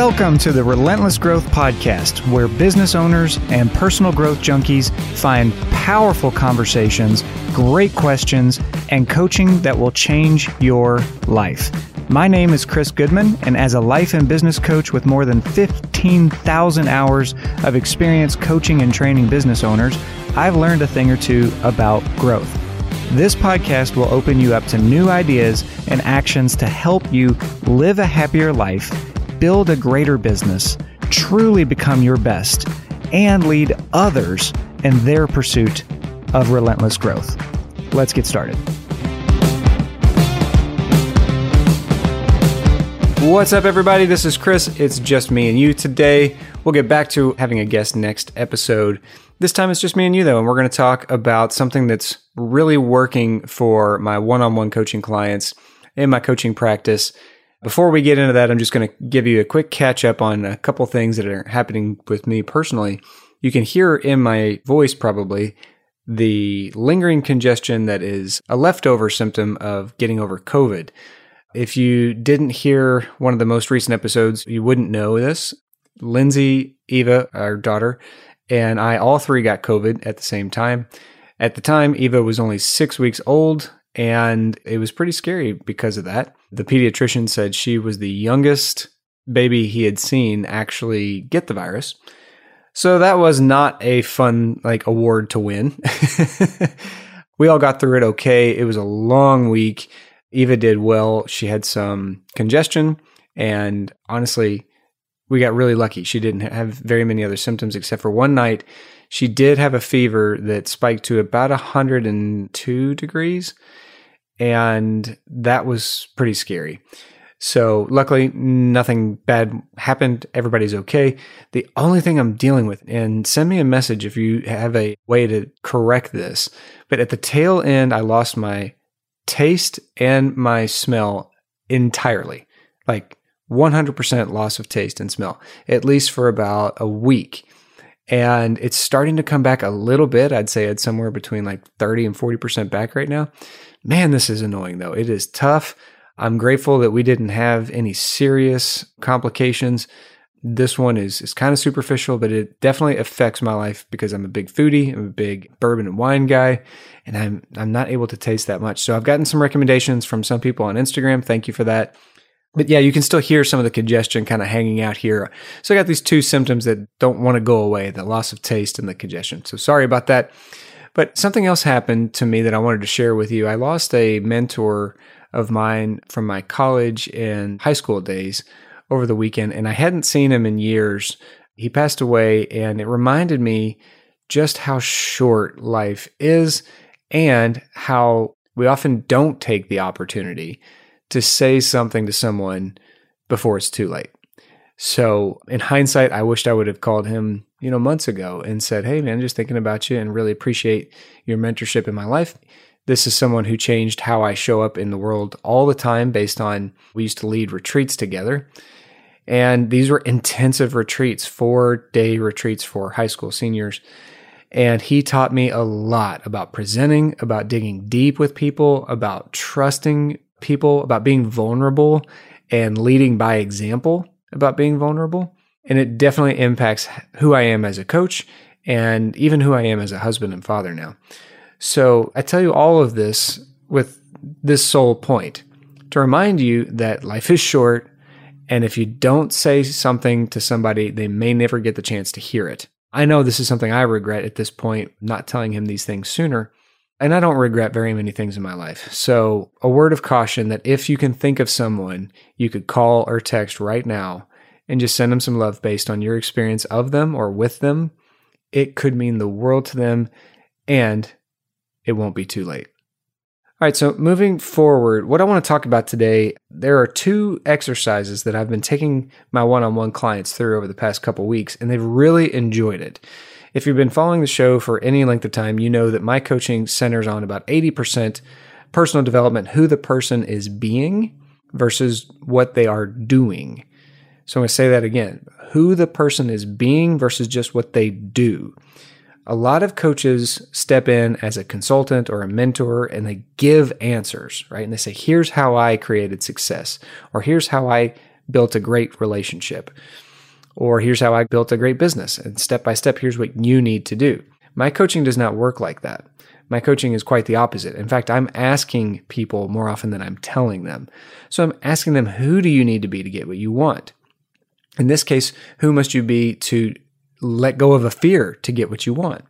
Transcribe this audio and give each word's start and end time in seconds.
Welcome 0.00 0.38
to 0.38 0.50
the 0.50 0.64
Relentless 0.64 1.18
Growth 1.18 1.44
Podcast, 1.48 2.26
where 2.32 2.48
business 2.48 2.94
owners 2.94 3.38
and 3.50 3.70
personal 3.74 4.12
growth 4.12 4.38
junkies 4.38 4.90
find 5.18 5.52
powerful 5.72 6.30
conversations, 6.30 7.22
great 7.52 7.94
questions, 7.94 8.58
and 8.88 9.06
coaching 9.06 9.60
that 9.60 9.78
will 9.78 9.90
change 9.90 10.48
your 10.58 11.00
life. 11.26 11.70
My 12.08 12.28
name 12.28 12.54
is 12.54 12.64
Chris 12.64 12.90
Goodman, 12.90 13.36
and 13.42 13.58
as 13.58 13.74
a 13.74 13.80
life 13.80 14.14
and 14.14 14.26
business 14.26 14.58
coach 14.58 14.90
with 14.90 15.04
more 15.04 15.26
than 15.26 15.42
15,000 15.42 16.88
hours 16.88 17.34
of 17.62 17.76
experience 17.76 18.34
coaching 18.34 18.80
and 18.80 18.94
training 18.94 19.28
business 19.28 19.62
owners, 19.62 19.98
I've 20.34 20.56
learned 20.56 20.80
a 20.80 20.86
thing 20.86 21.10
or 21.10 21.18
two 21.18 21.52
about 21.62 22.02
growth. 22.16 22.50
This 23.10 23.34
podcast 23.34 23.96
will 23.96 24.08
open 24.14 24.40
you 24.40 24.54
up 24.54 24.64
to 24.68 24.78
new 24.78 25.10
ideas 25.10 25.62
and 25.88 26.00
actions 26.02 26.56
to 26.56 26.66
help 26.66 27.12
you 27.12 27.36
live 27.66 27.98
a 27.98 28.06
happier 28.06 28.50
life 28.50 29.09
build 29.40 29.70
a 29.70 29.76
greater 29.76 30.18
business, 30.18 30.76
truly 31.08 31.64
become 31.64 32.02
your 32.02 32.18
best, 32.18 32.68
and 33.10 33.48
lead 33.48 33.74
others 33.94 34.52
in 34.84 35.02
their 35.04 35.26
pursuit 35.26 35.82
of 36.34 36.50
relentless 36.50 36.98
growth. 36.98 37.36
Let's 37.94 38.12
get 38.12 38.26
started. 38.26 38.54
What's 43.22 43.52
up, 43.54 43.64
everybody? 43.64 44.04
This 44.04 44.26
is 44.26 44.36
Chris. 44.36 44.78
It's 44.78 44.98
just 44.98 45.30
me 45.30 45.48
and 45.48 45.58
you 45.58 45.72
today. 45.72 46.36
We'll 46.62 46.72
get 46.72 46.88
back 46.88 47.08
to 47.10 47.32
having 47.38 47.60
a 47.60 47.64
guest 47.64 47.96
next 47.96 48.32
episode. 48.36 49.00
This 49.38 49.52
time 49.52 49.70
it's 49.70 49.80
just 49.80 49.96
me 49.96 50.04
and 50.04 50.14
you, 50.14 50.22
though, 50.22 50.38
and 50.38 50.46
we're 50.46 50.54
going 50.54 50.68
to 50.68 50.76
talk 50.76 51.10
about 51.10 51.54
something 51.54 51.86
that's 51.86 52.18
really 52.36 52.76
working 52.76 53.46
for 53.46 53.98
my 53.98 54.18
one 54.18 54.42
on 54.42 54.54
one 54.54 54.70
coaching 54.70 55.00
clients 55.00 55.54
in 55.96 56.10
my 56.10 56.20
coaching 56.20 56.54
practice 56.54 57.14
before 57.62 57.90
we 57.90 58.02
get 58.02 58.18
into 58.18 58.32
that, 58.32 58.50
I'm 58.50 58.58
just 58.58 58.72
going 58.72 58.88
to 58.88 58.94
give 59.08 59.26
you 59.26 59.40
a 59.40 59.44
quick 59.44 59.70
catch 59.70 60.04
up 60.04 60.22
on 60.22 60.44
a 60.44 60.56
couple 60.56 60.86
things 60.86 61.16
that 61.16 61.26
are 61.26 61.46
happening 61.48 61.98
with 62.08 62.26
me 62.26 62.42
personally. 62.42 63.00
You 63.42 63.52
can 63.52 63.64
hear 63.64 63.96
in 63.96 64.22
my 64.22 64.60
voice 64.66 64.94
probably 64.94 65.56
the 66.06 66.72
lingering 66.74 67.22
congestion 67.22 67.86
that 67.86 68.02
is 68.02 68.40
a 68.48 68.56
leftover 68.56 69.10
symptom 69.10 69.56
of 69.60 69.96
getting 69.98 70.18
over 70.18 70.38
COVID. 70.38 70.90
If 71.54 71.76
you 71.76 72.14
didn't 72.14 72.50
hear 72.50 73.02
one 73.18 73.32
of 73.32 73.38
the 73.38 73.44
most 73.44 73.70
recent 73.70 73.94
episodes, 73.94 74.46
you 74.46 74.62
wouldn't 74.62 74.90
know 74.90 75.18
this. 75.18 75.54
Lindsay, 76.00 76.76
Eva, 76.88 77.28
our 77.34 77.56
daughter, 77.56 77.98
and 78.48 78.80
I 78.80 78.96
all 78.96 79.18
three 79.18 79.42
got 79.42 79.62
COVID 79.62 80.06
at 80.06 80.16
the 80.16 80.22
same 80.22 80.50
time. 80.50 80.88
At 81.38 81.54
the 81.54 81.60
time, 81.60 81.94
Eva 81.96 82.22
was 82.22 82.40
only 82.40 82.58
six 82.58 82.98
weeks 82.98 83.20
old, 83.26 83.72
and 83.94 84.58
it 84.64 84.78
was 84.78 84.92
pretty 84.92 85.12
scary 85.12 85.52
because 85.52 85.96
of 85.96 86.04
that. 86.04 86.34
The 86.52 86.64
pediatrician 86.64 87.28
said 87.28 87.54
she 87.54 87.78
was 87.78 87.98
the 87.98 88.10
youngest 88.10 88.88
baby 89.30 89.66
he 89.66 89.84
had 89.84 89.98
seen 89.98 90.44
actually 90.46 91.22
get 91.22 91.46
the 91.46 91.54
virus. 91.54 91.94
So 92.72 92.98
that 92.98 93.18
was 93.18 93.40
not 93.40 93.82
a 93.82 94.02
fun 94.02 94.60
like 94.62 94.86
award 94.86 95.30
to 95.30 95.38
win. 95.38 95.76
we 97.38 97.48
all 97.48 97.58
got 97.58 97.80
through 97.80 97.96
it 97.98 98.02
okay. 98.04 98.56
It 98.56 98.64
was 98.64 98.76
a 98.76 98.82
long 98.82 99.50
week. 99.50 99.90
Eva 100.30 100.56
did 100.56 100.78
well. 100.78 101.26
She 101.26 101.46
had 101.46 101.64
some 101.64 102.22
congestion 102.36 103.00
and 103.36 103.92
honestly, 104.08 104.66
we 105.28 105.40
got 105.40 105.54
really 105.54 105.74
lucky. 105.74 106.04
She 106.04 106.20
didn't 106.20 106.40
have 106.40 106.74
very 106.74 107.04
many 107.04 107.24
other 107.24 107.36
symptoms 107.36 107.76
except 107.76 108.02
for 108.02 108.10
one 108.10 108.34
night. 108.34 108.64
She 109.10 109.28
did 109.28 109.58
have 109.58 109.74
a 109.74 109.80
fever 109.80 110.38
that 110.40 110.68
spiked 110.68 111.04
to 111.04 111.18
about 111.18 111.50
102 111.50 112.94
degrees 112.94 113.54
and 114.38 115.18
that 115.26 115.66
was 115.66 116.08
pretty 116.16 116.32
scary. 116.32 116.80
So 117.38 117.86
luckily, 117.90 118.28
nothing 118.28 119.16
bad 119.26 119.62
happened. 119.76 120.26
Everybody's 120.32 120.74
okay. 120.74 121.16
The 121.52 121.66
only 121.76 122.00
thing 122.00 122.18
I'm 122.18 122.34
dealing 122.34 122.66
with, 122.66 122.82
and 122.86 123.26
send 123.26 123.48
me 123.48 123.58
a 123.58 123.64
message 123.64 124.04
if 124.04 124.16
you 124.16 124.40
have 124.42 124.76
a 124.76 124.96
way 125.06 125.26
to 125.26 125.50
correct 125.62 126.12
this. 126.12 126.50
But 126.88 127.00
at 127.00 127.08
the 127.08 127.16
tail 127.16 127.60
end, 127.62 127.92
I 127.92 128.00
lost 128.00 128.36
my 128.36 128.74
taste 129.26 129.80
and 129.96 130.36
my 130.36 130.66
smell 130.66 131.32
entirely. 131.68 132.46
Like 132.86 133.18
100% 133.50 134.30
loss 134.30 134.58
of 134.58 134.68
taste 134.68 135.00
and 135.00 135.10
smell, 135.10 135.40
at 135.66 135.84
least 135.84 136.10
for 136.10 136.28
about 136.28 136.74
a 136.76 136.86
week. 136.86 137.44
And 138.10 138.58
it's 138.58 138.76
starting 138.76 139.16
to 139.16 139.22
come 139.22 139.42
back 139.42 139.62
a 139.62 139.70
little 139.70 140.08
bit. 140.08 140.32
I'd 140.32 140.50
say 140.50 140.64
it's 140.64 140.82
somewhere 140.82 141.12
between 141.12 141.44
like 141.44 141.64
30 141.78 142.06
and 142.06 142.16
40% 142.16 142.68
back 142.68 142.96
right 142.96 143.08
now. 143.08 143.30
Man, 143.84 144.10
this 144.10 144.28
is 144.28 144.42
annoying 144.42 144.78
though. 144.78 144.92
It 144.92 145.08
is 145.08 145.28
tough. 145.28 145.76
I'm 146.18 146.36
grateful 146.36 146.78
that 146.80 146.90
we 146.90 147.02
didn't 147.02 147.30
have 147.30 147.70
any 147.70 147.94
serious 147.94 148.84
complications. 149.00 149.86
This 150.42 150.78
one 150.78 150.96
is 150.96 151.22
is 151.22 151.32
kind 151.34 151.52
of 151.52 151.58
superficial, 151.58 152.18
but 152.18 152.32
it 152.32 152.60
definitely 152.60 152.96
affects 152.96 153.40
my 153.40 153.54
life 153.54 153.86
because 153.90 154.12
I'm 154.12 154.24
a 154.24 154.28
big 154.28 154.50
foodie, 154.50 154.92
I'm 154.92 155.06
a 155.06 155.10
big 155.10 155.50
bourbon 155.60 155.86
and 155.86 155.96
wine 155.96 156.26
guy, 156.26 156.62
and 157.06 157.16
I'm 157.16 157.42
I'm 157.56 157.72
not 157.72 157.90
able 157.90 158.06
to 158.06 158.16
taste 158.16 158.46
that 158.48 158.60
much. 158.60 158.80
So 158.80 158.96
I've 158.96 159.04
gotten 159.04 159.24
some 159.24 159.40
recommendations 159.40 160.04
from 160.04 160.24
some 160.24 160.40
people 160.40 160.66
on 160.66 160.76
Instagram. 160.76 161.24
Thank 161.24 161.46
you 161.46 161.54
for 161.54 161.64
that. 161.64 161.94
But 162.54 162.68
yeah, 162.68 162.80
you 162.80 162.92
can 162.92 163.02
still 163.02 163.20
hear 163.20 163.44
some 163.44 163.60
of 163.60 163.64
the 163.64 163.70
congestion 163.70 164.24
kind 164.24 164.42
of 164.42 164.48
hanging 164.48 164.80
out 164.80 164.96
here. 164.96 165.30
So 165.62 165.72
I 165.72 165.78
got 165.78 165.86
these 165.86 166.00
two 166.00 166.20
symptoms 166.20 166.64
that 166.64 166.78
don't 166.98 167.20
want 167.20 167.36
to 167.36 167.40
go 167.40 167.58
away, 167.58 167.90
the 167.90 168.04
loss 168.04 168.32
of 168.32 168.42
taste 168.42 168.78
and 168.78 168.88
the 168.88 168.94
congestion. 168.94 169.44
So 169.44 169.56
sorry 169.56 169.84
about 169.84 170.08
that. 170.08 170.32
But 170.94 171.16
something 171.16 171.46
else 171.46 171.62
happened 171.62 172.14
to 172.14 172.26
me 172.26 172.42
that 172.42 172.54
I 172.54 172.58
wanted 172.58 172.80
to 172.80 172.86
share 172.88 173.14
with 173.14 173.30
you. 173.30 173.46
I 173.46 173.54
lost 173.54 173.94
a 173.94 174.18
mentor 174.20 174.96
of 175.32 175.50
mine 175.50 176.00
from 176.08 176.26
my 176.26 176.42
college 176.42 177.08
and 177.10 177.62
high 177.62 177.74
school 177.74 178.00
days 178.00 178.42
over 178.90 179.06
the 179.06 179.14
weekend, 179.14 179.52
and 179.52 179.68
I 179.68 179.72
hadn't 179.72 180.02
seen 180.02 180.32
him 180.32 180.44
in 180.44 180.58
years. 180.58 181.16
He 181.54 181.68
passed 181.68 182.00
away, 182.00 182.48
and 182.48 182.80
it 182.80 182.88
reminded 182.88 183.40
me 183.40 183.78
just 184.28 184.58
how 184.58 184.80
short 184.80 185.60
life 185.60 186.08
is 186.18 186.64
and 187.12 187.62
how 187.74 188.34
we 188.56 188.66
often 188.66 189.04
don't 189.06 189.40
take 189.40 189.68
the 189.68 189.80
opportunity 189.80 190.60
to 191.10 191.22
say 191.22 191.60
something 191.60 192.06
to 192.06 192.12
someone 192.12 192.76
before 193.28 193.56
it's 193.56 193.70
too 193.70 193.88
late. 193.88 194.10
So, 194.76 195.40
in 195.46 195.60
hindsight, 195.60 196.10
I 196.10 196.22
wished 196.22 196.48
I 196.48 196.54
would 196.54 196.66
have 196.66 196.80
called 196.80 197.06
him 197.06 197.44
you 197.60 197.70
know, 197.70 197.78
months 197.78 198.08
ago 198.08 198.40
and 198.40 198.62
said, 198.62 198.84
Hey, 198.84 199.00
man, 199.00 199.20
just 199.20 199.36
thinking 199.36 199.56
about 199.56 199.88
you 199.88 199.98
and 199.98 200.14
really 200.14 200.32
appreciate 200.32 200.92
your 201.26 201.38
mentorship 201.38 201.86
in 201.86 201.94
my 201.94 202.06
life. 202.06 202.36
This 202.86 203.06
is 203.06 203.14
someone 203.14 203.44
who 203.44 203.56
changed 203.56 204.00
how 204.00 204.22
I 204.22 204.34
show 204.34 204.62
up 204.62 204.78
in 204.78 204.90
the 204.90 204.98
world 204.98 205.36
all 205.44 205.66
the 205.66 205.74
time 205.74 206.10
based 206.10 206.40
on 206.40 206.72
we 206.94 207.04
used 207.04 207.18
to 207.18 207.26
lead 207.26 207.52
retreats 207.52 207.94
together. 207.94 208.48
And 209.26 209.70
these 209.70 209.90
were 209.90 209.98
intensive 209.98 210.74
retreats, 210.74 211.26
four 211.26 211.88
day 211.92 212.18
retreats 212.18 212.64
for 212.64 212.90
high 212.90 213.06
school 213.06 213.30
seniors. 213.30 213.80
And 214.50 214.82
he 214.82 215.02
taught 215.02 215.32
me 215.32 215.50
a 215.50 215.60
lot 215.60 216.26
about 216.26 216.52
presenting, 216.52 217.14
about 217.20 217.46
digging 217.46 217.86
deep 217.86 218.18
with 218.18 218.34
people, 218.34 218.84
about 218.88 219.32
trusting 219.32 220.18
people, 220.40 220.82
about 220.82 221.04
being 221.04 221.26
vulnerable 221.26 222.02
and 222.50 222.78
leading 222.78 223.18
by 223.18 223.36
example 223.36 224.06
about 224.32 224.56
being 224.56 224.78
vulnerable. 224.78 225.34
And 225.64 225.78
it 225.78 225.98
definitely 225.98 226.38
impacts 226.38 226.88
who 227.16 227.34
I 227.34 227.42
am 227.42 227.64
as 227.64 227.78
a 227.78 227.84
coach 227.84 228.26
and 228.66 229.16
even 229.16 229.40
who 229.40 229.54
I 229.54 229.62
am 229.62 229.80
as 229.80 229.92
a 229.92 229.98
husband 229.98 230.32
and 230.32 230.44
father 230.44 230.74
now. 230.74 230.96
So 231.58 232.12
I 232.14 232.22
tell 232.22 232.40
you 232.40 232.52
all 232.52 232.82
of 232.82 232.94
this 232.94 233.40
with 233.68 234.00
this 234.42 234.64
sole 234.64 234.94
point 234.94 235.42
to 235.90 236.00
remind 236.00 236.40
you 236.40 236.64
that 236.66 237.04
life 237.04 237.30
is 237.30 237.40
short. 237.40 237.90
And 238.48 238.64
if 238.64 238.76
you 238.76 238.86
don't 238.86 239.32
say 239.32 239.62
something 239.62 240.26
to 240.28 240.40
somebody, 240.40 240.90
they 240.90 241.08
may 241.08 241.34
never 241.34 241.58
get 241.58 241.76
the 241.76 241.82
chance 241.82 242.10
to 242.12 242.20
hear 242.20 242.48
it. 242.48 242.68
I 242.92 243.04
know 243.04 243.22
this 243.22 243.38
is 243.38 243.46
something 243.46 243.70
I 243.70 243.82
regret 243.82 244.24
at 244.24 244.34
this 244.34 244.50
point, 244.50 244.92
not 245.00 245.28
telling 245.28 245.52
him 245.52 245.66
these 245.66 245.84
things 245.84 246.08
sooner. 246.08 246.52
And 247.00 247.14
I 247.14 247.20
don't 247.20 247.36
regret 247.36 247.72
very 247.72 247.94
many 247.94 248.12
things 248.12 248.36
in 248.36 248.42
my 248.42 248.52
life. 248.52 248.92
So, 248.92 249.50
a 249.62 249.68
word 249.68 249.94
of 249.94 250.02
caution 250.02 250.48
that 250.48 250.60
if 250.64 250.90
you 250.90 250.98
can 250.98 251.14
think 251.14 251.40
of 251.40 251.48
someone 251.48 252.12
you 252.36 252.50
could 252.50 252.66
call 252.66 253.04
or 253.06 253.20
text 253.20 253.58
right 253.58 253.86
now 253.86 254.28
and 254.68 254.80
just 254.80 254.94
send 254.94 255.10
them 255.10 255.20
some 255.20 255.38
love 255.38 255.62
based 255.62 255.88
on 255.88 256.02
your 256.02 256.18
experience 256.18 256.66
of 256.66 256.90
them 256.90 257.14
or 257.14 257.30
with 257.30 257.60
them, 257.60 257.90
it 258.52 258.76
could 258.76 258.94
mean 258.94 259.16
the 259.16 259.28
world 259.28 259.64
to 259.66 259.76
them 259.76 260.10
and 260.68 261.12
it 261.84 261.92
won't 261.92 262.14
be 262.14 262.26
too 262.26 262.44
late. 262.44 262.68
All 263.60 263.66
right, 263.66 263.76
so 263.76 263.92
moving 263.94 264.38
forward, 264.38 265.06
what 265.06 265.20
I 265.20 265.24
want 265.24 265.44
to 265.44 265.48
talk 265.48 265.66
about 265.66 265.86
today, 265.86 266.34
there 266.48 266.78
are 266.78 266.86
two 266.86 267.42
exercises 267.44 268.22
that 268.22 268.34
I've 268.34 268.48
been 268.48 268.62
taking 268.62 269.10
my 269.32 269.44
one 269.44 269.62
on 269.62 269.74
one 269.74 269.92
clients 269.92 270.32
through 270.32 270.56
over 270.56 270.66
the 270.66 270.72
past 270.72 271.02
couple 271.02 271.26
weeks, 271.26 271.56
and 271.56 271.70
they've 271.70 271.82
really 271.82 272.34
enjoyed 272.34 272.80
it. 272.80 273.04
If 273.52 273.66
you've 273.66 273.76
been 273.76 273.90
following 273.90 274.20
the 274.20 274.26
show 274.26 274.60
for 274.60 274.82
any 274.82 275.04
length 275.04 275.24
of 275.24 275.32
time, 275.32 275.58
you 275.58 275.68
know 275.68 275.90
that 275.90 276.02
my 276.02 276.20
coaching 276.20 276.66
centers 276.66 277.06
on 277.06 277.24
about 277.24 277.46
80% 277.48 278.20
personal 278.72 279.04
development, 279.04 279.48
who 279.48 279.66
the 279.66 279.76
person 279.76 280.22
is 280.22 280.48
being 280.48 281.18
versus 281.52 282.10
what 282.20 282.54
they 282.54 282.66
are 282.66 282.86
doing. 282.86 283.64
So 284.24 284.38
I'm 284.38 284.42
going 284.42 284.48
to 284.48 284.54
say 284.54 284.68
that 284.68 284.84
again 284.84 285.26
who 285.50 285.74
the 285.74 285.88
person 285.88 286.30
is 286.30 286.44
being 286.44 286.96
versus 286.96 287.26
just 287.26 287.54
what 287.54 287.72
they 287.72 287.90
do. 287.90 288.54
A 289.26 289.34
lot 289.34 289.64
of 289.64 289.74
coaches 289.74 290.46
step 290.52 290.88
in 290.88 291.16
as 291.16 291.36
a 291.36 291.42
consultant 291.42 292.08
or 292.08 292.22
a 292.22 292.28
mentor 292.28 292.86
and 292.86 293.04
they 293.04 293.24
give 293.36 293.72
answers, 293.80 294.44
right? 294.48 294.62
And 294.62 294.72
they 294.72 294.76
say, 294.76 294.92
here's 294.92 295.30
how 295.30 295.56
I 295.56 295.76
created 295.76 296.22
success, 296.22 296.78
or 297.12 297.22
here's 297.22 297.48
how 297.48 297.68
I 297.68 297.94
built 298.30 298.54
a 298.54 298.60
great 298.60 299.00
relationship. 299.00 299.72
Or 300.60 300.78
here's 300.78 301.00
how 301.00 301.14
I 301.14 301.24
built 301.24 301.52
a 301.52 301.56
great 301.56 301.78
business. 301.78 302.18
And 302.18 302.38
step 302.38 302.62
by 302.62 302.74
step, 302.74 302.98
here's 302.98 303.16
what 303.16 303.42
you 303.42 303.62
need 303.62 303.86
to 303.86 303.96
do. 303.96 304.22
My 304.54 304.68
coaching 304.68 305.02
does 305.02 305.16
not 305.16 305.34
work 305.34 305.58
like 305.58 305.80
that. 305.80 306.04
My 306.50 306.60
coaching 306.60 306.92
is 306.92 307.02
quite 307.02 307.24
the 307.24 307.36
opposite. 307.36 307.76
In 307.76 307.88
fact, 307.88 308.10
I'm 308.10 308.28
asking 308.34 309.00
people 309.08 309.48
more 309.48 309.70
often 309.70 309.88
than 309.88 310.02
I'm 310.02 310.18
telling 310.18 310.64
them. 310.64 310.90
So 311.30 311.42
I'm 311.42 311.54
asking 311.62 311.94
them, 311.94 312.04
who 312.04 312.42
do 312.42 312.50
you 312.50 312.62
need 312.62 312.82
to 312.82 312.88
be 312.88 313.02
to 313.02 313.08
get 313.08 313.26
what 313.26 313.38
you 313.38 313.50
want? 313.50 313.94
In 314.78 314.88
this 314.88 315.02
case, 315.02 315.32
who 315.60 315.72
must 315.72 315.94
you 315.94 316.02
be 316.02 316.34
to 316.34 316.74
let 317.22 317.56
go 317.56 317.72
of 317.72 317.86
a 317.86 317.90
fear 317.90 318.34
to 318.42 318.52
get 318.52 318.68
what 318.68 318.84
you 318.84 318.92
want? 318.92 319.24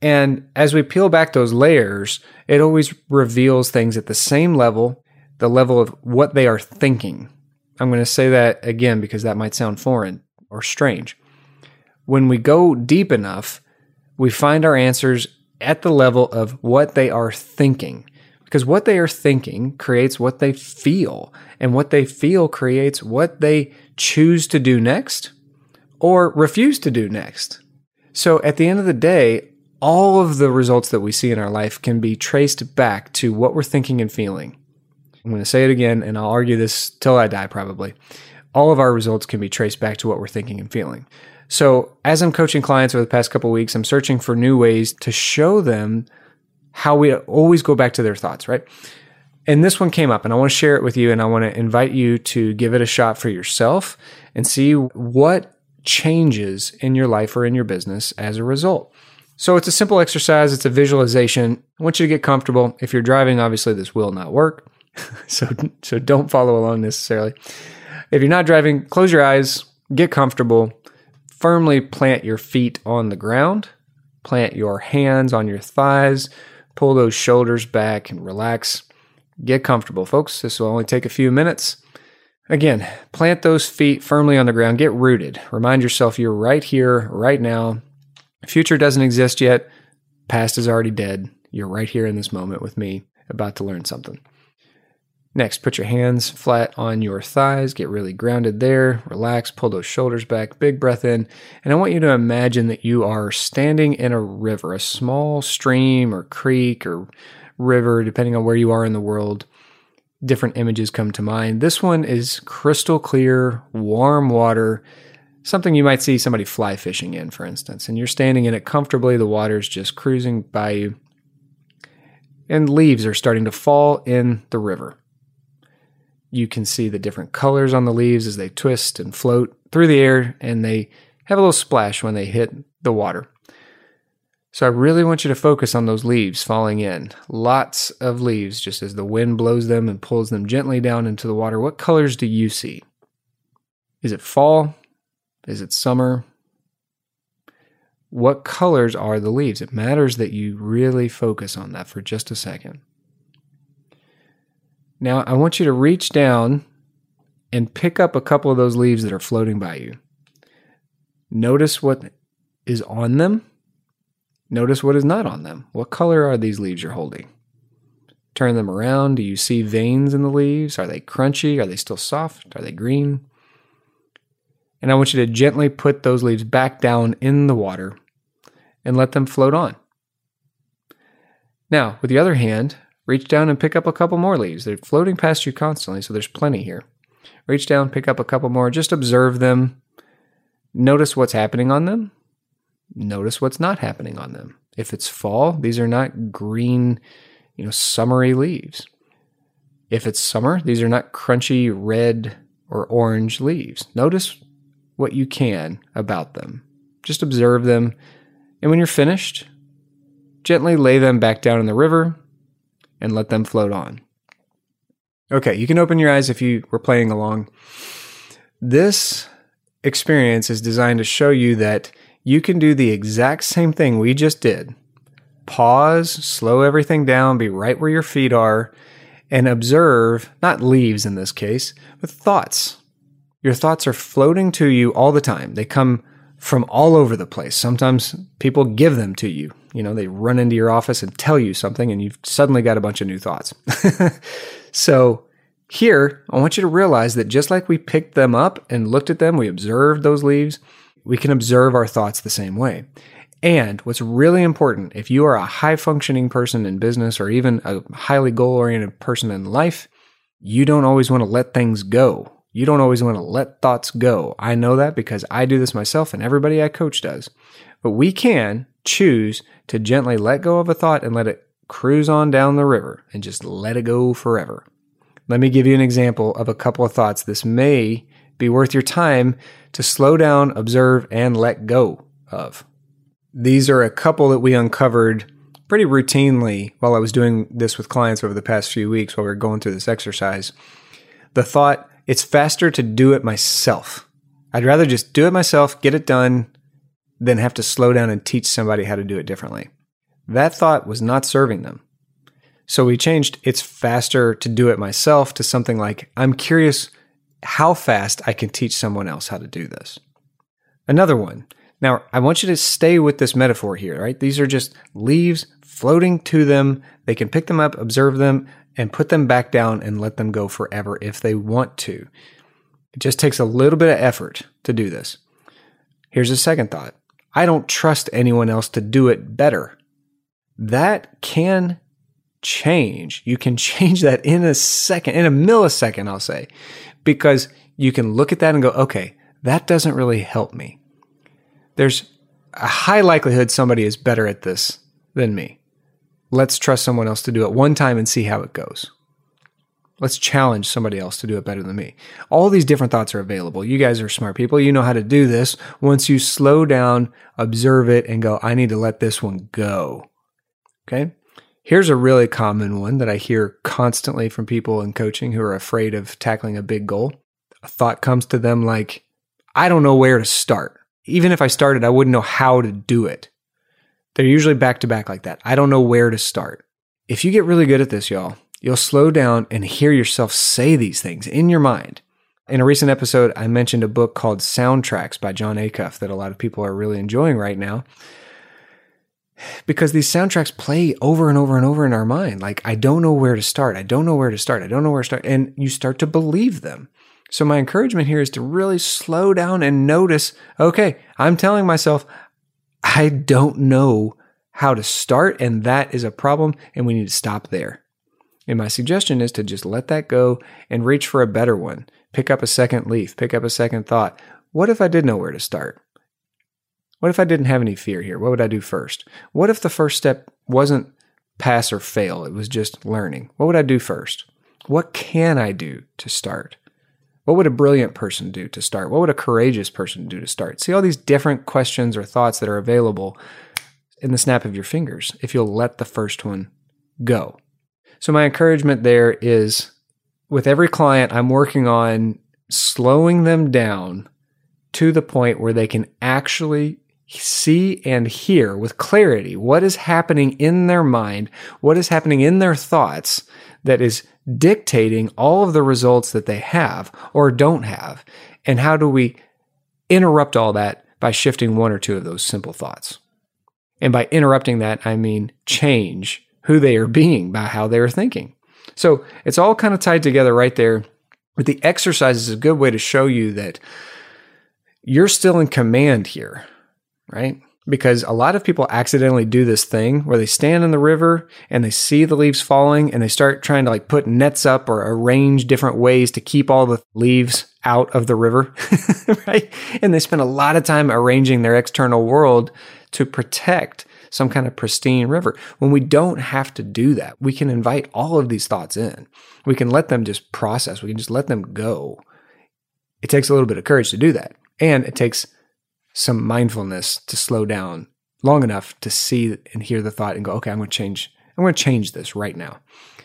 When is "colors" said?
127.32-127.72, 141.76-142.16, 148.44-148.96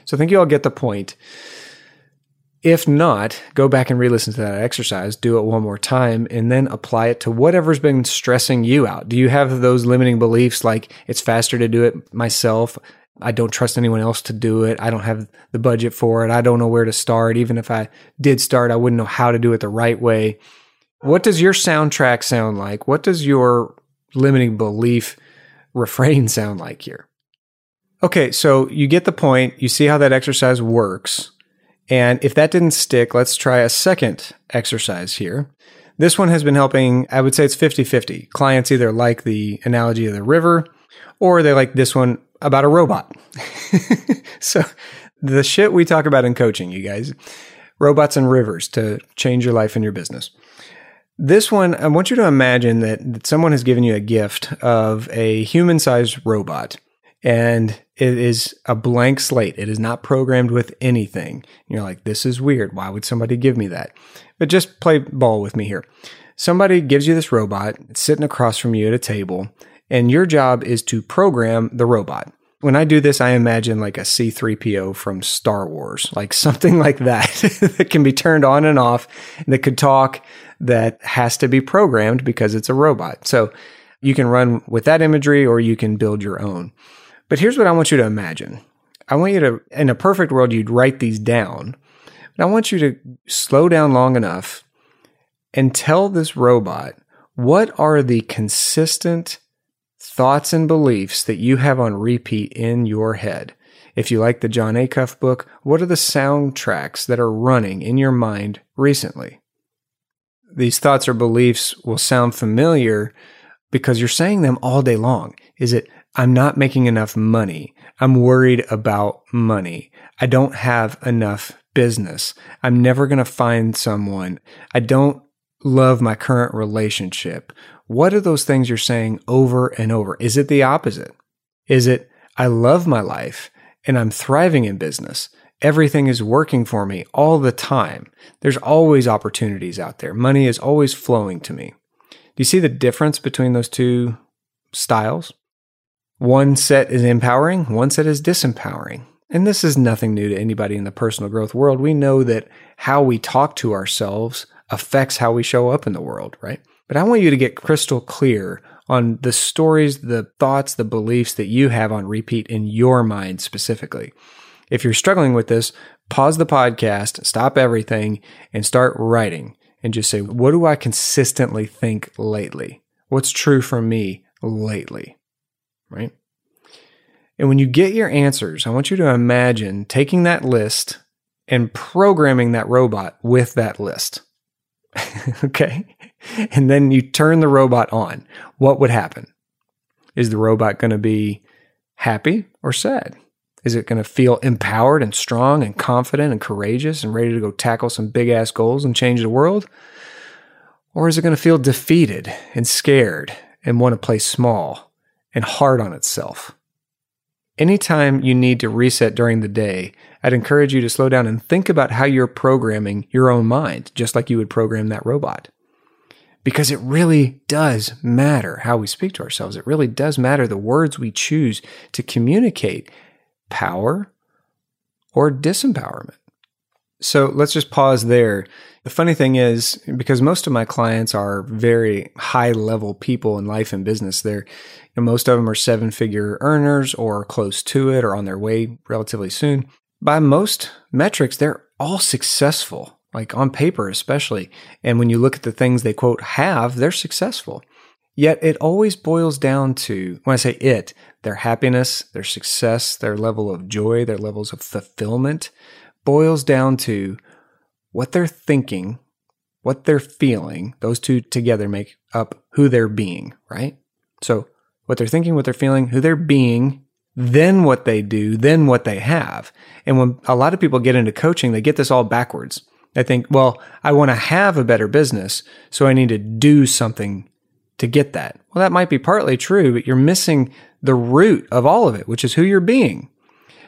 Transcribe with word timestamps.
So 0.04 0.16
I 0.16 0.18
think 0.18 0.30
you 0.30 0.38
all 0.38 0.46
get 0.46 0.64
the 0.64 0.72
point. 0.72 1.16
If 2.64 2.90
not, 2.90 3.42
go 3.54 3.70
back 3.70 3.90
and 3.90 3.98
re 3.98 4.10
listen 4.10 4.34
to 4.34 4.42
that 4.42 4.62
exercise, 4.62 5.16
do 5.16 5.38
it 5.38 5.44
one 5.44 5.64
more 5.64 5.78
time, 5.78 6.28
and 6.30 6.52
then 6.52 6.68
apply 6.68 7.08
it 7.08 7.22
to 7.22 7.32
whatever's 7.32 7.80
been 7.80 8.04
stressing 8.04 8.66
you 8.66 8.86
out. 8.86 9.08
Do 9.08 9.18
you 9.18 9.30
have 9.30 9.62
those 9.62 9.86
limiting 9.86 10.20
beliefs 10.20 10.66
like 10.66 10.92
it's 11.08 11.22
faster 11.22 11.58
to 11.58 11.70
do 11.70 11.86
it 11.86 12.14
myself? 12.14 12.78
I 13.22 13.32
don't 13.32 13.54
trust 13.54 13.78
anyone 13.78 14.02
else 14.02 14.22
to 14.24 14.34
do 14.34 14.64
it. 14.66 14.82
I 14.82 14.90
don't 14.90 15.04
have 15.04 15.30
the 15.54 15.60
budget 15.60 15.94
for 15.94 16.26
it. 16.26 16.32
I 16.32 16.42
don't 16.42 16.60
know 16.60 16.68
where 16.68 16.86
to 16.86 16.94
start. 16.94 17.38
Even 17.38 17.58
if 17.58 17.72
I 17.72 17.88
did 18.20 18.42
start, 18.42 18.70
I 18.70 18.76
wouldn't 18.76 18.98
know 18.98 19.06
how 19.06 19.32
to 19.32 19.40
do 19.40 19.54
it 19.54 19.62
the 19.62 19.70
right 19.70 20.00
way. 20.00 20.40
What 21.02 21.24
does 21.24 21.42
your 21.42 21.54
soundtrack 21.54 22.24
sound 22.24 22.58
like? 22.58 22.88
What 22.88 23.04
does 23.04 23.26
your 23.26 23.76
limiting 24.14 24.58
belief 24.58 25.18
refrain 25.74 26.28
sound 26.28 26.60
like 26.60 26.84
here? 26.84 27.08
Okay, 28.04 28.32
so 28.32 28.70
you 28.70 28.88
get 28.88 29.06
the 29.06 29.12
point. 29.12 29.62
You 29.62 29.68
see 29.68 29.86
how 29.86 29.98
that 30.00 30.14
exercise 30.14 30.62
works. 30.62 31.32
And 31.90 32.24
if 32.24 32.34
that 32.36 32.52
didn't 32.52 32.72
stick, 32.72 33.14
let's 33.14 33.36
try 33.36 33.58
a 33.58 33.70
second 33.70 34.32
exercise 34.52 35.16
here. 35.16 35.50
This 35.98 36.18
one 36.18 36.30
has 36.30 36.44
been 36.44 36.56
helping, 36.56 37.06
I 37.12 37.22
would 37.22 37.36
say 37.36 37.46
it's 37.46 37.56
50 37.56 37.84
50. 37.84 38.28
Clients 38.32 38.72
either 38.72 38.92
like 38.92 39.24
the 39.24 39.60
analogy 39.66 40.06
of 40.08 40.14
the 40.14 40.24
river 40.24 40.66
or 41.20 41.44
they 41.44 41.54
like 41.54 41.74
this 41.74 41.94
one 41.94 42.18
about 42.42 42.64
a 42.64 42.68
robot. 42.68 43.16
so, 44.40 44.64
the 45.22 45.44
shit 45.44 45.74
we 45.74 45.86
talk 45.86 46.08
about 46.08 46.26
in 46.26 46.34
coaching, 46.34 46.72
you 46.72 46.82
guys, 46.82 47.14
robots 47.80 48.18
and 48.18 48.32
rivers 48.32 48.68
to 48.70 49.00
change 49.16 49.46
your 49.46 49.54
life 49.54 49.76
and 49.76 49.84
your 49.84 49.94
business. 49.94 50.32
This 51.24 51.52
one, 51.52 51.76
I 51.76 51.86
want 51.86 52.10
you 52.10 52.16
to 52.16 52.26
imagine 52.26 52.80
that, 52.80 53.14
that 53.14 53.28
someone 53.28 53.52
has 53.52 53.64
given 53.64 53.84
you 53.84 53.94
a 53.94 54.00
gift 54.00 54.54
of 54.54 55.08
a 55.12 55.44
human 55.44 55.78
sized 55.78 56.20
robot 56.26 56.78
and 57.24 57.80
it 57.96 58.18
is 58.18 58.56
a 58.66 58.74
blank 58.74 59.20
slate. 59.20 59.54
It 59.56 59.70
is 59.70 59.78
not 59.78 60.02
programmed 60.02 60.50
with 60.50 60.74
anything. 60.82 61.36
And 61.36 61.44
you're 61.70 61.84
like, 61.84 62.06
this 62.06 62.26
is 62.26 62.42
weird. 62.42 62.74
Why 62.74 62.90
would 62.90 63.06
somebody 63.06 63.38
give 63.38 63.56
me 63.56 63.68
that? 63.68 63.92
But 64.40 64.50
just 64.50 64.80
play 64.80 64.98
ball 64.98 65.44
with 65.44 65.56
me 65.56 65.66
here. 65.66 65.86
Somebody 66.38 66.82
gives 66.82 67.06
you 67.06 67.14
this 67.14 67.32
robot, 67.32 67.76
it's 67.88 68.02
sitting 68.02 68.26
across 68.26 68.58
from 68.58 68.74
you 68.74 68.88
at 68.88 68.94
a 68.96 68.98
table, 68.98 69.48
and 69.92 70.10
your 70.10 70.26
job 70.26 70.64
is 70.64 70.82
to 70.82 71.04
program 71.04 71.70
the 71.72 71.86
robot. 71.86 72.34
When 72.62 72.76
I 72.76 72.84
do 72.84 73.02
this, 73.02 73.20
I 73.20 73.32
imagine 73.32 73.80
like 73.80 73.98
a 73.98 74.02
C3PO 74.02 74.96
from 74.96 75.22
Star 75.22 75.68
Wars, 75.68 76.12
like 76.16 76.34
something 76.48 76.80
like 76.80 77.00
that 77.00 77.30
that 77.78 77.90
can 77.90 78.04
be 78.04 78.14
turned 78.14 78.46
on 78.46 78.66
and 78.66 78.80
off, 78.80 79.08
that 79.48 79.60
could 79.60 79.78
talk, 79.78 80.26
that 80.60 81.04
has 81.04 81.38
to 81.38 81.48
be 81.48 81.60
programmed 81.60 82.24
because 82.24 82.56
it's 82.56 82.70
a 82.70 82.74
robot. 82.74 83.28
So 83.28 83.52
you 84.02 84.16
can 84.16 84.28
run 84.28 84.62
with 84.68 84.86
that 84.86 85.02
imagery 85.02 85.46
or 85.46 85.60
you 85.60 85.76
can 85.76 85.98
build 85.98 86.24
your 86.24 86.42
own. 86.42 86.72
But 87.30 87.40
here's 87.40 87.58
what 87.58 87.68
I 87.68 87.72
want 87.72 87.92
you 87.92 87.98
to 87.98 88.06
imagine. 88.06 88.62
I 89.08 89.16
want 89.16 89.34
you 89.34 89.40
to, 89.42 89.62
in 89.72 89.90
a 89.90 89.96
perfect 89.96 90.32
world, 90.32 90.54
you'd 90.54 90.70
write 90.70 91.00
these 91.00 91.20
down. 91.20 91.76
But 92.36 92.44
I 92.44 92.48
want 92.48 92.72
you 92.72 92.80
to 92.80 92.98
slow 93.28 93.70
down 93.70 93.94
long 93.94 94.16
enough 94.16 94.64
and 95.54 95.76
tell 95.76 96.10
this 96.10 96.38
robot 96.38 96.94
what 97.36 97.78
are 97.80 98.02
the 98.04 98.22
consistent 98.22 99.40
thoughts 100.02 100.52
and 100.52 100.68
beliefs 100.68 101.24
that 101.24 101.38
you 101.38 101.58
have 101.58 101.80
on 101.80 101.94
repeat 101.94 102.52
in 102.54 102.86
your 102.86 103.14
head. 103.14 103.54
If 103.96 104.10
you 104.10 104.20
like 104.20 104.42
the 104.42 104.50
Jon 104.50 104.74
Acuff 104.74 105.20
book, 105.20 105.48
what 105.64 105.82
are 105.82 105.86
the 105.86 105.96
soundtracks 105.96 107.06
that 107.06 107.20
are 107.20 107.32
running 107.32 107.82
in 107.82 107.98
your 107.98 108.12
mind 108.12 108.62
recently? 108.76 109.42
These 110.54 110.80
thoughts 110.80 111.08
or 111.08 111.14
beliefs 111.14 111.76
will 111.86 111.98
sound 111.98 112.34
familiar 112.34 113.14
because 113.70 114.00
you're 114.00 114.08
saying 114.10 114.42
them 114.42 114.58
all 114.62 114.82
day 114.82 114.96
long. 114.96 115.36
Is 115.60 115.72
it, 115.72 115.88
I'm 116.16 116.34
not 116.34 116.58
making 116.58 116.88
enough 116.88 117.16
money. 117.16 117.74
I'm 118.00 118.16
worried 118.16 118.66
about 118.72 119.22
money. 119.32 119.92
I 120.20 120.26
don't 120.26 120.56
have 120.56 120.98
enough 121.06 121.54
business. 121.74 122.34
I'm 122.64 122.82
never 122.82 123.08
going 123.08 123.20
to 123.20 123.26
find 123.26 123.76
someone. 123.76 124.40
I 124.74 124.80
don't 124.80 125.22
love 125.64 126.02
my 126.02 126.16
current 126.16 126.54
relationship. 126.54 127.54
What 127.92 128.14
are 128.14 128.22
those 128.22 128.46
things 128.46 128.70
you're 128.70 128.78
saying 128.78 129.20
over 129.28 129.68
and 129.68 129.92
over? 129.92 130.16
Is 130.16 130.38
it 130.38 130.48
the 130.48 130.64
opposite? 130.64 131.14
Is 131.68 131.88
it, 131.88 132.10
I 132.38 132.48
love 132.48 132.88
my 132.88 133.02
life 133.02 133.52
and 133.86 134.00
I'm 134.00 134.10
thriving 134.10 134.64
in 134.64 134.78
business? 134.78 135.28
Everything 135.62 136.08
is 136.08 136.24
working 136.24 136.64
for 136.64 136.86
me 136.86 137.04
all 137.14 137.38
the 137.38 137.52
time. 137.52 138.10
There's 138.40 138.56
always 138.56 139.10
opportunities 139.10 139.78
out 139.78 140.00
there. 140.00 140.14
Money 140.14 140.48
is 140.48 140.58
always 140.58 140.94
flowing 140.94 141.42
to 141.42 141.52
me. 141.52 141.74
Do 142.10 142.18
you 142.38 142.46
see 142.46 142.60
the 142.60 142.70
difference 142.70 143.20
between 143.20 143.52
those 143.52 143.68
two 143.68 144.18
styles? 144.72 145.34
One 146.18 146.56
set 146.56 146.90
is 146.92 147.04
empowering, 147.04 147.74
one 147.74 147.90
set 147.90 148.06
is 148.06 148.22
disempowering. 148.22 149.06
And 149.30 149.46
this 149.46 149.66
is 149.66 149.78
nothing 149.78 150.14
new 150.14 150.30
to 150.30 150.40
anybody 150.40 150.78
in 150.78 150.86
the 150.86 150.94
personal 150.94 151.30
growth 151.30 151.54
world. 151.54 151.82
We 151.82 151.94
know 151.94 152.24
that 152.24 152.48
how 152.78 153.02
we 153.02 153.20
talk 153.20 153.58
to 153.58 153.74
ourselves 153.74 154.46
affects 154.70 155.18
how 155.18 155.34
we 155.34 155.44
show 155.44 155.68
up 155.68 155.86
in 155.86 155.92
the 155.92 156.00
world, 156.00 156.38
right? 156.40 156.62
But 156.92 156.98
I 156.98 157.04
want 157.04 157.22
you 157.22 157.30
to 157.30 157.38
get 157.38 157.56
crystal 157.56 158.02
clear 158.02 158.62
on 158.90 159.18
the 159.22 159.32
stories, 159.32 160.02
the 160.02 160.30
thoughts, 160.42 160.76
the 160.76 160.84
beliefs 160.84 161.34
that 161.36 161.46
you 161.46 161.70
have 161.70 161.90
on 161.90 162.06
repeat 162.06 162.48
in 162.48 162.68
your 162.68 163.02
mind 163.02 163.40
specifically. 163.40 164.12
If 164.70 164.84
you're 164.84 164.92
struggling 164.92 165.34
with 165.34 165.48
this, 165.48 165.72
pause 166.10 166.36
the 166.36 166.46
podcast, 166.46 167.26
stop 167.26 167.58
everything, 167.58 168.20
and 168.52 168.66
start 168.66 168.98
writing 169.00 169.56
and 169.82 169.94
just 169.94 170.10
say, 170.10 170.20
what 170.20 170.52
do 170.52 170.66
I 170.66 170.76
consistently 170.76 171.66
think 171.66 172.12
lately? 172.18 172.84
What's 173.08 173.32
true 173.32 173.62
for 173.62 173.82
me 173.82 174.26
lately? 174.42 175.16
right? 175.90 176.12
And 177.40 177.48
when 177.48 177.58
you 177.58 177.68
get 177.68 177.94
your 177.94 178.10
answers, 178.10 178.68
I 178.68 178.72
want 178.72 178.92
you 178.92 178.98
to 178.98 179.08
imagine 179.08 179.86
taking 179.86 180.24
that 180.24 180.44
list 180.44 181.00
and 181.48 181.74
programming 181.74 182.52
that 182.52 182.68
robot 182.68 183.18
with 183.24 183.54
that 183.54 183.80
list. 183.80 184.24
okay. 185.46 185.86
And 186.52 186.70
then 186.70 186.92
you 186.92 187.02
turn 187.02 187.40
the 187.40 187.48
robot 187.48 187.92
on. 187.92 188.28
What 188.58 188.80
would 188.80 188.92
happen? 188.92 189.28
Is 190.16 190.30
the 190.30 190.38
robot 190.38 190.78
going 190.78 190.92
to 190.92 190.98
be 190.98 191.42
happy 191.96 192.46
or 192.62 192.72
sad? 192.72 193.16
Is 193.64 193.76
it 193.76 193.88
going 193.88 194.02
to 194.02 194.08
feel 194.08 194.38
empowered 194.38 195.02
and 195.04 195.16
strong 195.16 195.64
and 195.64 195.78
confident 195.78 196.32
and 196.32 196.40
courageous 196.40 197.04
and 197.04 197.14
ready 197.14 197.32
to 197.34 197.40
go 197.40 197.52
tackle 197.52 197.90
some 197.90 198.10
big 198.10 198.30
ass 198.30 198.52
goals 198.52 198.86
and 198.86 198.96
change 198.96 199.22
the 199.22 199.30
world? 199.30 199.68
Or 200.94 201.08
is 201.08 201.18
it 201.18 201.22
going 201.22 201.36
to 201.36 201.42
feel 201.42 201.58
defeated 201.58 202.32
and 202.54 202.68
scared 202.68 203.36
and 203.64 203.80
want 203.80 203.94
to 203.94 203.98
play 203.98 204.20
small 204.20 204.92
and 205.34 205.44
hard 205.44 205.82
on 205.82 205.94
itself. 205.94 206.56
Anytime 207.58 208.24
you 208.24 208.34
need 208.34 208.60
to 208.62 208.70
reset 208.70 209.14
during 209.14 209.42
the 209.42 209.48
day, 209.48 209.94
I'd 210.24 210.34
encourage 210.34 210.74
you 210.74 210.82
to 210.82 210.90
slow 210.90 211.10
down 211.10 211.28
and 211.28 211.44
think 211.44 211.70
about 211.70 211.92
how 211.92 212.06
you're 212.06 212.28
programming 212.28 213.08
your 213.12 213.30
own 213.30 213.46
mind, 213.46 213.92
just 213.94 214.16
like 214.16 214.30
you 214.30 214.38
would 214.38 214.50
program 214.50 214.88
that 214.88 215.06
robot. 215.06 215.50
Because 216.44 216.72
it 216.72 216.80
really 216.80 217.42
does 217.48 217.94
matter 218.04 218.58
how 218.64 218.78
we 218.78 218.88
speak 218.88 219.14
to 219.14 219.24
ourselves. 219.24 219.56
It 219.56 219.68
really 219.68 219.88
does 219.88 220.18
matter 220.18 220.48
the 220.48 220.58
words 220.58 220.98
we 220.98 221.12
choose 221.12 221.62
to 221.92 222.02
communicate 222.02 222.90
power 223.50 224.12
or 225.14 225.32
disempowerment. 225.32 226.16
So 227.02 227.32
let's 227.34 227.54
just 227.54 227.72
pause 227.72 228.06
there. 228.06 228.46
The 228.84 228.90
funny 228.92 229.14
thing 229.14 229.36
is, 229.36 229.82
because 229.98 230.22
most 230.22 230.46
of 230.46 230.54
my 230.54 230.66
clients 230.66 231.14
are 231.16 231.44
very 231.44 232.12
high 232.16 232.52
level 232.52 232.94
people 232.94 233.38
in 233.38 233.46
life 233.46 233.74
and 233.74 233.84
business, 233.84 234.22
they're 234.22 234.46
you 234.96 235.02
know, 235.02 235.04
most 235.04 235.28
of 235.28 235.38
them 235.38 235.50
are 235.50 235.56
seven 235.56 235.92
figure 235.92 236.38
earners 236.42 236.94
or 236.96 237.24
close 237.24 237.64
to 237.64 237.90
it 237.90 238.04
or 238.04 238.16
on 238.16 238.26
their 238.26 238.38
way 238.38 238.78
relatively 238.90 239.30
soon. 239.30 239.68
By 240.02 240.20
most 240.20 240.72
metrics, 240.92 241.38
they're 241.38 241.64
all 241.80 242.00
successful, 242.00 243.00
like 243.14 243.36
on 243.36 243.50
paper, 243.50 243.90
especially. 243.90 244.50
And 244.84 245.00
when 245.00 245.10
you 245.10 245.18
look 245.18 245.36
at 245.36 245.44
the 245.44 245.52
things 245.52 245.84
they 245.84 245.94
quote 245.94 246.22
have, 246.22 246.76
they're 246.76 246.92
successful. 246.92 247.64
Yet 248.16 248.40
it 248.44 248.58
always 248.58 248.96
boils 248.96 249.38
down 249.38 249.74
to, 249.76 250.20
when 250.26 250.34
I 250.34 250.38
say 250.38 250.52
it, 250.56 250.94
their 251.24 251.36
happiness, 251.36 252.04
their 252.14 252.24
success, 252.24 252.98
their 252.98 253.18
level 253.18 253.50
of 253.50 253.68
joy, 253.68 254.06
their 254.06 254.18
levels 254.18 254.52
of 254.52 254.62
fulfillment 254.62 255.50
boils 256.04 256.44
down 256.44 256.78
to 256.78 257.18
what 257.92 258.12
they're 258.12 258.28
thinking, 258.28 259.00
what 259.62 259.86
they're 259.86 260.00
feeling. 260.00 260.76
Those 260.82 261.00
two 261.00 261.22
together 261.22 261.70
make 261.70 261.98
up 262.14 262.44
who 262.52 262.68
they're 262.68 262.90
being, 262.90 263.34
right? 263.50 263.78
So 264.22 264.48
what 264.86 264.98
they're 264.98 265.08
thinking, 265.08 265.36
what 265.36 265.46
they're 265.46 265.54
feeling, 265.54 265.88
who 265.88 266.02
they're 266.02 266.16
being, 266.16 266.84
then 267.16 267.64
what 267.64 267.86
they 267.86 268.02
do, 268.02 268.36
then 268.36 268.68
what 268.68 268.84
they 268.84 269.00
have. 269.00 269.52
And 269.86 269.98
when 269.98 270.20
a 270.26 270.36
lot 270.36 270.54
of 270.54 270.60
people 270.60 270.80
get 270.80 270.96
into 270.96 271.12
coaching, 271.12 271.52
they 271.52 271.62
get 271.62 271.76
this 271.76 271.92
all 271.92 272.04
backwards. 272.04 272.64
They 272.94 273.04
think, 273.04 273.28
well, 273.30 273.62
I 273.84 273.92
want 273.94 274.10
to 274.10 274.16
have 274.16 274.58
a 274.58 274.66
better 274.66 274.88
business, 274.88 275.44
so 275.70 275.88
I 275.88 275.94
need 275.94 276.10
to 276.10 276.18
do 276.18 276.66
something 276.66 277.30
to 277.78 277.88
get 277.88 278.14
that. 278.14 278.40
Well, 278.54 278.62
that 278.62 278.72
might 278.72 278.90
be 278.90 279.00
partly 279.00 279.38
true, 279.38 279.74
but 279.74 279.88
you're 279.88 279.96
missing 279.96 280.54
the 280.82 280.96
root 280.96 281.48
of 281.52 281.66
all 281.66 281.88
of 281.88 281.96
it, 281.96 282.08
which 282.08 282.24
is 282.24 282.34
who 282.34 282.44
you're 282.44 282.60
being. 282.60 283.10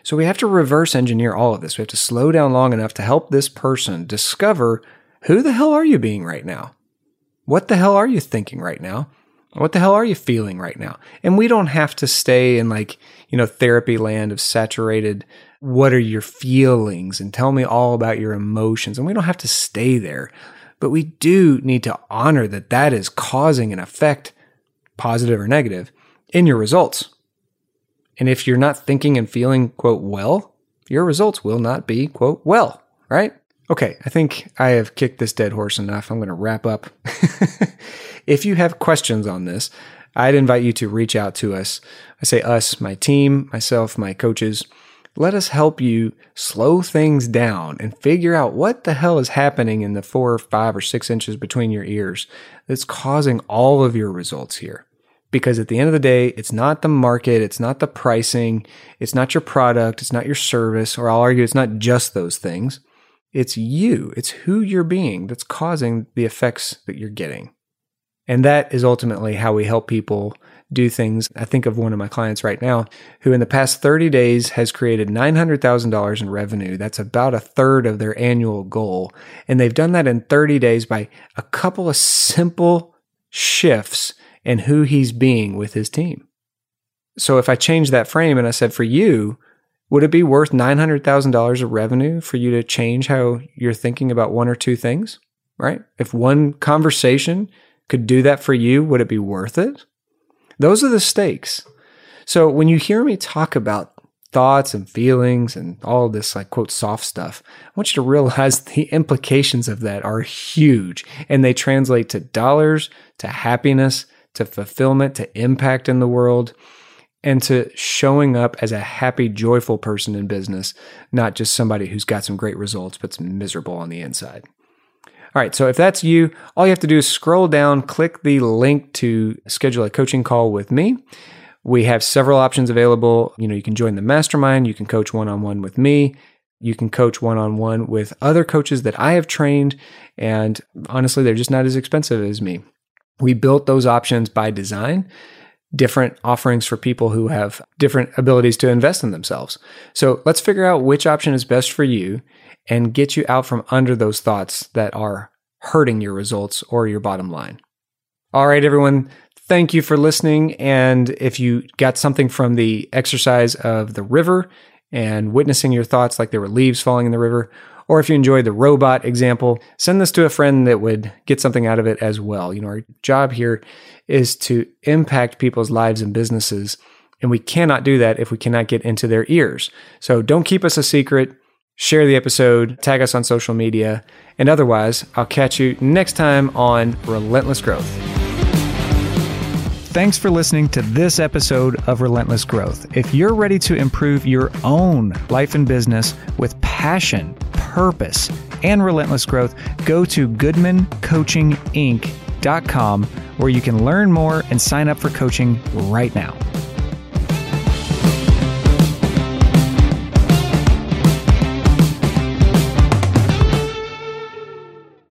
So 0.04 0.18
we 0.18 0.26
have 0.26 0.38
to 0.40 0.48
reverse 0.48 0.96
engineer 0.96 1.34
all 1.34 1.56
of 1.56 1.62
this. 1.62 1.78
We 1.78 1.84
have 1.84 1.88
to 1.90 1.98
slow 1.98 2.32
down 2.32 2.52
long 2.52 2.74
enough 2.74 2.94
to 2.96 3.02
help 3.02 3.30
this 3.30 3.48
person 3.48 4.06
discover 4.06 4.82
who 5.24 5.42
the 5.42 5.54
hell 5.54 5.72
are 5.72 5.86
you 5.86 5.98
being 5.98 6.26
right 6.26 6.46
now? 6.46 6.76
What 7.46 7.70
the 7.70 7.78
hell 7.78 7.96
are 7.96 8.08
you 8.08 8.20
thinking 8.20 8.60
right 8.60 8.82
now? 8.82 9.10
What 9.54 9.72
the 9.72 9.80
hell 9.80 9.94
are 9.94 10.04
you 10.04 10.16
feeling 10.16 10.60
right 10.60 10.78
now? 10.78 10.98
And 11.22 11.38
we 11.38 11.48
don't 11.48 11.68
have 11.68 11.96
to 11.98 12.08
stay 12.08 12.58
in 12.58 12.70
like, 12.70 12.98
you 13.30 13.38
know, 13.38 13.46
therapy 13.46 13.98
land 13.98 14.32
of 14.32 14.42
saturated, 14.42 15.26
what 15.64 15.94
are 15.94 16.00
your 16.00 16.20
feelings 16.20 17.22
and 17.22 17.34
tell 17.34 17.54
me 17.54 17.64
all 17.64 17.94
about 17.94 18.20
your 18.20 18.34
emotions. 18.34 18.98
And 18.98 19.08
we 19.08 19.14
don't 19.14 19.24
have 19.24 19.38
to 19.38 19.48
stay 19.48 19.98
there, 19.98 20.30
but 20.82 20.90
we 20.90 21.04
do 21.04 21.62
need 21.64 21.84
to 21.84 21.98
honor 22.10 22.50
that 22.50 22.70
that 22.70 22.92
is 22.92 23.08
causing 23.08 23.72
an 23.72 23.80
effect, 23.80 24.34
positive 24.98 25.40
or 25.40 25.48
negative, 25.48 25.90
in 26.34 26.46
your 26.46 26.58
results. 26.58 27.16
And 28.18 28.28
if 28.28 28.46
you're 28.46 28.58
not 28.58 28.86
thinking 28.86 29.18
and 29.18 29.30
feeling, 29.30 29.70
quote, 29.70 30.02
well, 30.02 30.54
your 30.90 31.06
results 31.06 31.46
will 31.46 31.60
not 31.60 31.88
be, 31.88 32.08
quote, 32.08 32.42
well, 32.44 32.84
right? 33.08 33.32
Okay, 33.70 33.96
I 34.06 34.10
think 34.10 34.52
I 34.60 34.72
have 34.72 34.96
kicked 34.96 35.20
this 35.20 35.32
dead 35.32 35.54
horse 35.54 35.80
enough. 35.80 36.12
I'm 36.12 36.18
going 36.18 36.28
to 36.28 36.34
wrap 36.34 36.66
up. 36.66 36.88
if 38.28 38.44
you 38.44 38.56
have 38.56 38.80
questions 38.80 39.28
on 39.28 39.46
this, 39.46 39.70
I'd 40.14 40.36
invite 40.36 40.64
you 40.64 40.74
to 40.74 40.90
reach 40.90 41.16
out 41.16 41.36
to 41.36 41.56
us. 41.56 41.80
I 42.22 42.26
say 42.26 42.42
us, 42.42 42.82
my 42.82 42.96
team, 42.96 43.50
myself, 43.54 43.98
my 43.98 44.14
coaches. 44.14 44.66
Let 45.16 45.36
us 45.36 45.50
help 45.50 45.80
you 45.80 46.14
slow 46.34 46.82
things 46.82 47.28
down 47.28 47.78
and 47.80 47.96
figure 47.98 48.34
out 48.34 48.54
what 48.54 48.84
the 48.84 48.96
hell 48.96 49.20
is 49.20 49.30
happening 49.30 49.82
in 49.82 49.94
the 49.94 50.02
four 50.02 50.34
or 50.34 50.40
five 50.40 50.76
or 50.76 50.82
six 50.82 51.10
inches 51.10 51.36
between 51.36 51.70
your 51.70 51.84
ears 51.84 52.26
that's 52.68 52.84
causing 52.84 53.40
all 53.42 53.84
of 53.84 53.96
your 53.96 54.12
results 54.12 54.58
here. 54.58 54.88
Because 55.30 55.60
at 55.60 55.68
the 55.68 55.78
end 55.78 55.88
of 55.88 55.94
the 55.94 56.00
day, 56.00 56.30
it's 56.30 56.52
not 56.52 56.82
the 56.82 56.88
market, 56.88 57.42
it's 57.42 57.60
not 57.60 57.80
the 57.80 57.88
pricing, 57.88 58.66
it's 59.00 59.14
not 59.14 59.34
your 59.34 59.42
product, 59.42 60.02
it's 60.02 60.14
not 60.14 60.26
your 60.26 60.36
service, 60.36 60.98
or 60.98 61.10
I'll 61.10 61.22
argue 61.22 61.44
it's 61.44 61.56
not 61.56 61.78
just 61.78 62.14
those 62.14 62.38
things. 62.38 62.80
It's 63.32 63.58
you, 63.58 64.14
it's 64.16 64.30
who 64.30 64.62
you're 64.62 64.84
being 64.84 65.28
that's 65.28 65.44
causing 65.44 66.08
the 66.16 66.26
effects 66.26 66.78
that 66.86 66.98
you're 66.98 67.10
getting. 67.10 67.54
And 68.28 68.46
that 68.46 68.74
is 68.74 68.84
ultimately 68.84 69.36
how 69.36 69.54
we 69.54 69.66
help 69.66 69.88
people 69.88 70.34
do 70.74 70.90
things. 70.90 71.30
I 71.36 71.46
think 71.46 71.66
of 71.66 71.78
one 71.78 71.94
of 71.94 72.00
my 72.00 72.08
clients 72.08 72.44
right 72.44 72.62
now 72.62 72.86
who, 73.22 73.32
in 73.32 73.40
the 73.40 73.46
past 73.46 73.82
30 73.82 74.10
days, 74.10 74.50
has 74.50 74.72
created 74.72 75.10
$900,000 75.10 76.22
in 76.22 76.30
revenue. 76.30 76.78
That's 76.78 77.00
about 77.00 77.34
a 77.34 77.40
third 77.40 77.86
of 77.86 78.00
their 78.00 78.18
annual 78.20 78.64
goal. 78.64 79.12
And 79.48 79.60
they've 79.60 79.74
done 79.74 79.92
that 79.94 80.08
in 80.08 80.22
30 80.22 80.60
days 80.60 80.86
by 80.86 81.10
a 81.38 81.42
couple 81.42 81.90
of 81.90 81.96
simple 81.96 82.96
shifts 83.30 84.14
in 84.44 84.60
who 84.60 84.84
he's 84.84 85.12
being 85.12 85.56
with 85.56 85.74
his 85.74 85.90
team. 85.90 86.28
So 87.18 87.38
if 87.38 87.48
I 87.48 87.56
change 87.56 87.92
that 87.92 88.08
frame 88.08 88.38
and 88.38 88.48
I 88.48 88.52
said, 88.52 88.74
for 88.74 88.84
you, 88.84 89.38
would 89.90 90.04
it 90.04 90.12
be 90.12 90.24
worth 90.24 90.52
$900,000 90.52 91.62
of 91.62 91.72
revenue 91.72 92.20
for 92.20 92.38
you 92.38 92.52
to 92.52 92.64
change 92.64 93.08
how 93.08 93.40
you're 93.56 93.74
thinking 93.74 94.12
about 94.12 94.32
one 94.32 94.48
or 94.48 94.56
two 94.56 94.76
things? 94.76 95.20
Right? 95.58 95.82
If 96.00 96.14
one 96.14 96.54
conversation 96.54 97.50
could 97.88 98.08
do 98.08 98.22
that 98.24 98.42
for 98.42 98.54
you, 98.54 98.84
would 98.84 99.02
it 99.02 99.08
be 99.08 99.20
worth 99.20 99.58
it? 99.58 99.86
Those 100.64 100.82
are 100.82 100.88
the 100.88 101.02
stakes. 101.02 101.66
So 102.26 102.50
when 102.50 102.70
you 102.70 102.78
hear 102.78 103.04
me 103.04 103.18
talk 103.18 103.54
about 103.54 103.96
thoughts 104.32 104.74
and 104.74 104.90
feelings 104.90 105.58
and 105.58 105.78
all 105.84 106.08
this 106.08 106.38
like 106.38 106.52
quote 106.52 106.72
soft 106.72 107.04
stuff, 107.04 107.44
I 107.66 107.72
want 107.76 107.92
you 107.92 108.02
to 108.02 108.10
realize 108.10 108.62
the 108.62 108.84
implications 108.84 109.68
of 109.68 109.82
that 109.82 110.06
are 110.06 110.22
huge 110.22 111.04
and 111.28 111.44
they 111.44 111.54
translate 111.54 112.08
to 112.10 112.22
dollars, 112.22 112.90
to 113.18 113.28
happiness, 113.28 114.06
to 114.36 114.46
fulfillment, 114.46 115.16
to 115.16 115.38
impact 115.38 115.90
in 115.90 116.00
the 116.00 116.08
world 116.08 116.54
and 117.26 117.44
to 117.44 117.70
showing 117.76 118.38
up 118.38 118.56
as 118.62 118.72
a 118.72 118.80
happy, 118.80 119.28
joyful 119.28 119.78
person 119.78 120.16
in 120.16 120.28
business, 120.28 120.74
not 121.12 121.36
just 121.36 121.54
somebody 121.54 121.88
who's 121.88 122.06
got 122.06 122.24
some 122.24 122.38
great 122.38 122.56
results 122.56 122.98
but's 122.98 123.20
miserable 123.20 123.76
on 123.76 123.90
the 123.90 124.00
inside. 124.00 124.46
All 125.36 125.42
right, 125.42 125.56
so 125.56 125.68
if 125.68 125.76
that's 125.76 126.04
you, 126.04 126.30
all 126.56 126.68
you 126.68 126.70
have 126.70 126.80
to 126.80 126.88
do 126.88 126.98
is 126.98 127.08
scroll 127.08 127.48
down, 127.48 127.82
click 127.82 128.22
the 128.22 128.40
link 128.40 128.94
to 128.94 129.36
schedule 129.48 129.84
a 129.84 129.90
coaching 129.90 130.24
call 130.24 130.52
with 130.52 130.70
me. 130.70 130.98
We 131.64 131.86
have 131.86 132.04
several 132.04 132.38
options 132.38 132.70
available. 132.70 133.34
You 133.40 133.48
know, 133.48 133.56
you 133.56 133.64
can 133.64 133.74
join 133.74 133.96
the 133.96 134.04
mastermind, 134.04 134.68
you 134.68 134.76
can 134.76 134.86
coach 134.86 135.12
one 135.12 135.28
on 135.28 135.42
one 135.42 135.64
with 135.64 135.76
me, 135.76 136.14
you 136.60 136.76
can 136.76 136.92
coach 136.92 137.20
one 137.20 137.40
on 137.40 137.58
one 137.58 137.88
with 137.88 138.14
other 138.22 138.44
coaches 138.44 138.84
that 138.84 139.00
I 139.00 139.14
have 139.14 139.26
trained, 139.26 139.76
and 140.20 140.62
honestly, 140.88 141.24
they're 141.24 141.34
just 141.34 141.50
not 141.50 141.66
as 141.66 141.76
expensive 141.76 142.24
as 142.24 142.40
me. 142.40 142.62
We 143.20 143.34
built 143.34 143.66
those 143.66 143.88
options 143.88 144.30
by 144.30 144.52
design 144.52 145.10
different 145.76 146.18
offerings 146.24 146.66
for 146.66 146.78
people 146.78 147.10
who 147.10 147.30
have 147.30 147.62
different 147.80 148.12
abilities 148.18 148.58
to 148.58 148.70
invest 148.70 149.04
in 149.04 149.12
themselves. 149.12 149.58
So 149.94 150.22
let's 150.26 150.42
figure 150.42 150.66
out 150.66 150.84
which 150.84 151.08
option 151.08 151.34
is 151.34 151.46
best 151.46 151.72
for 151.72 151.84
you 151.84 152.22
and 152.70 152.94
get 152.94 153.18
you 153.18 153.26
out 153.28 153.46
from 153.46 153.66
under 153.72 153.96
those 153.96 154.22
thoughts 154.22 154.68
that 154.74 154.96
are 154.96 155.32
hurting 155.60 156.02
your 156.02 156.14
results 156.14 156.64
or 156.64 156.88
your 156.88 157.00
bottom 157.00 157.30
line. 157.30 157.60
All 158.34 158.48
right, 158.48 158.64
everyone. 158.64 159.10
Thank 159.48 159.74
you 159.74 159.82
for 159.82 159.98
listening. 159.98 160.54
And 160.56 161.10
if 161.12 161.40
you 161.40 161.64
got 161.78 161.98
something 161.98 162.30
from 162.30 162.56
the 162.56 162.90
exercise 162.94 163.56
of 163.56 163.94
the 163.94 164.04
river 164.04 164.50
and 164.92 165.34
witnessing 165.34 165.72
your 165.72 165.84
thoughts 165.84 166.20
like 166.20 166.32
there 166.32 166.42
were 166.42 166.48
leaves 166.48 166.82
falling 166.82 167.06
in 167.06 167.12
the 167.12 167.20
river, 167.20 167.52
or 167.94 168.00
if 168.00 168.10
you 168.10 168.16
enjoyed 168.16 168.44
the 168.44 168.52
robot 168.52 169.06
example, 169.06 169.60
send 169.78 170.02
this 170.02 170.12
to 170.12 170.26
a 170.26 170.30
friend 170.30 170.66
that 170.66 170.82
would 170.82 171.14
get 171.28 171.40
something 171.40 171.68
out 171.68 171.78
of 171.78 171.86
it 171.86 172.00
as 172.02 172.20
well. 172.20 172.52
You 172.52 172.62
know, 172.62 172.68
our 172.70 172.82
job 173.04 173.34
here 173.34 173.62
is 174.08 174.36
to 174.38 174.66
impact 174.82 175.38
people's 175.38 175.70
lives 175.70 176.02
and 176.02 176.12
businesses. 176.12 176.76
And 177.22 177.30
we 177.30 177.38
cannot 177.38 177.84
do 177.84 178.00
that 178.00 178.18
if 178.20 178.32
we 178.32 178.38
cannot 178.40 178.68
get 178.68 178.82
into 178.82 179.06
their 179.06 179.28
ears. 179.30 179.70
So 180.00 180.24
don't 180.24 180.44
keep 180.44 180.66
us 180.66 180.76
a 180.76 180.82
secret. 180.82 181.36
Share 181.76 182.08
the 182.08 182.16
episode, 182.16 182.82
tag 182.82 183.00
us 183.00 183.14
on 183.14 183.24
social 183.24 183.54
media, 183.54 184.04
and 184.40 184.50
otherwise, 184.50 185.06
I'll 185.16 185.28
catch 185.28 185.60
you 185.60 185.78
next 185.80 186.14
time 186.14 186.50
on 186.56 186.98
Relentless 187.06 187.62
Growth. 187.62 188.13
Thanks 189.94 190.18
for 190.18 190.32
listening 190.32 190.70
to 190.70 190.82
this 190.82 191.20
episode 191.20 191.76
of 191.88 192.02
Relentless 192.02 192.46
Growth. 192.46 192.98
If 192.98 193.14
you're 193.14 193.36
ready 193.36 193.60
to 193.60 193.76
improve 193.76 194.26
your 194.26 194.50
own 194.64 195.14
life 195.30 195.54
and 195.54 195.68
business 195.68 196.16
with 196.40 196.60
passion, 196.62 197.36
purpose, 197.52 198.32
and 198.64 198.84
relentless 198.84 199.24
growth, 199.24 199.54
go 199.86 200.04
to 200.06 200.28
goodmancoachinginc.com 200.28 203.04
where 203.04 203.50
you 203.50 203.62
can 203.62 203.86
learn 203.86 204.12
more 204.12 204.42
and 204.50 204.60
sign 204.60 204.88
up 204.88 204.98
for 204.98 205.10
coaching 205.10 205.62
right 205.92 206.16
now. 206.16 206.36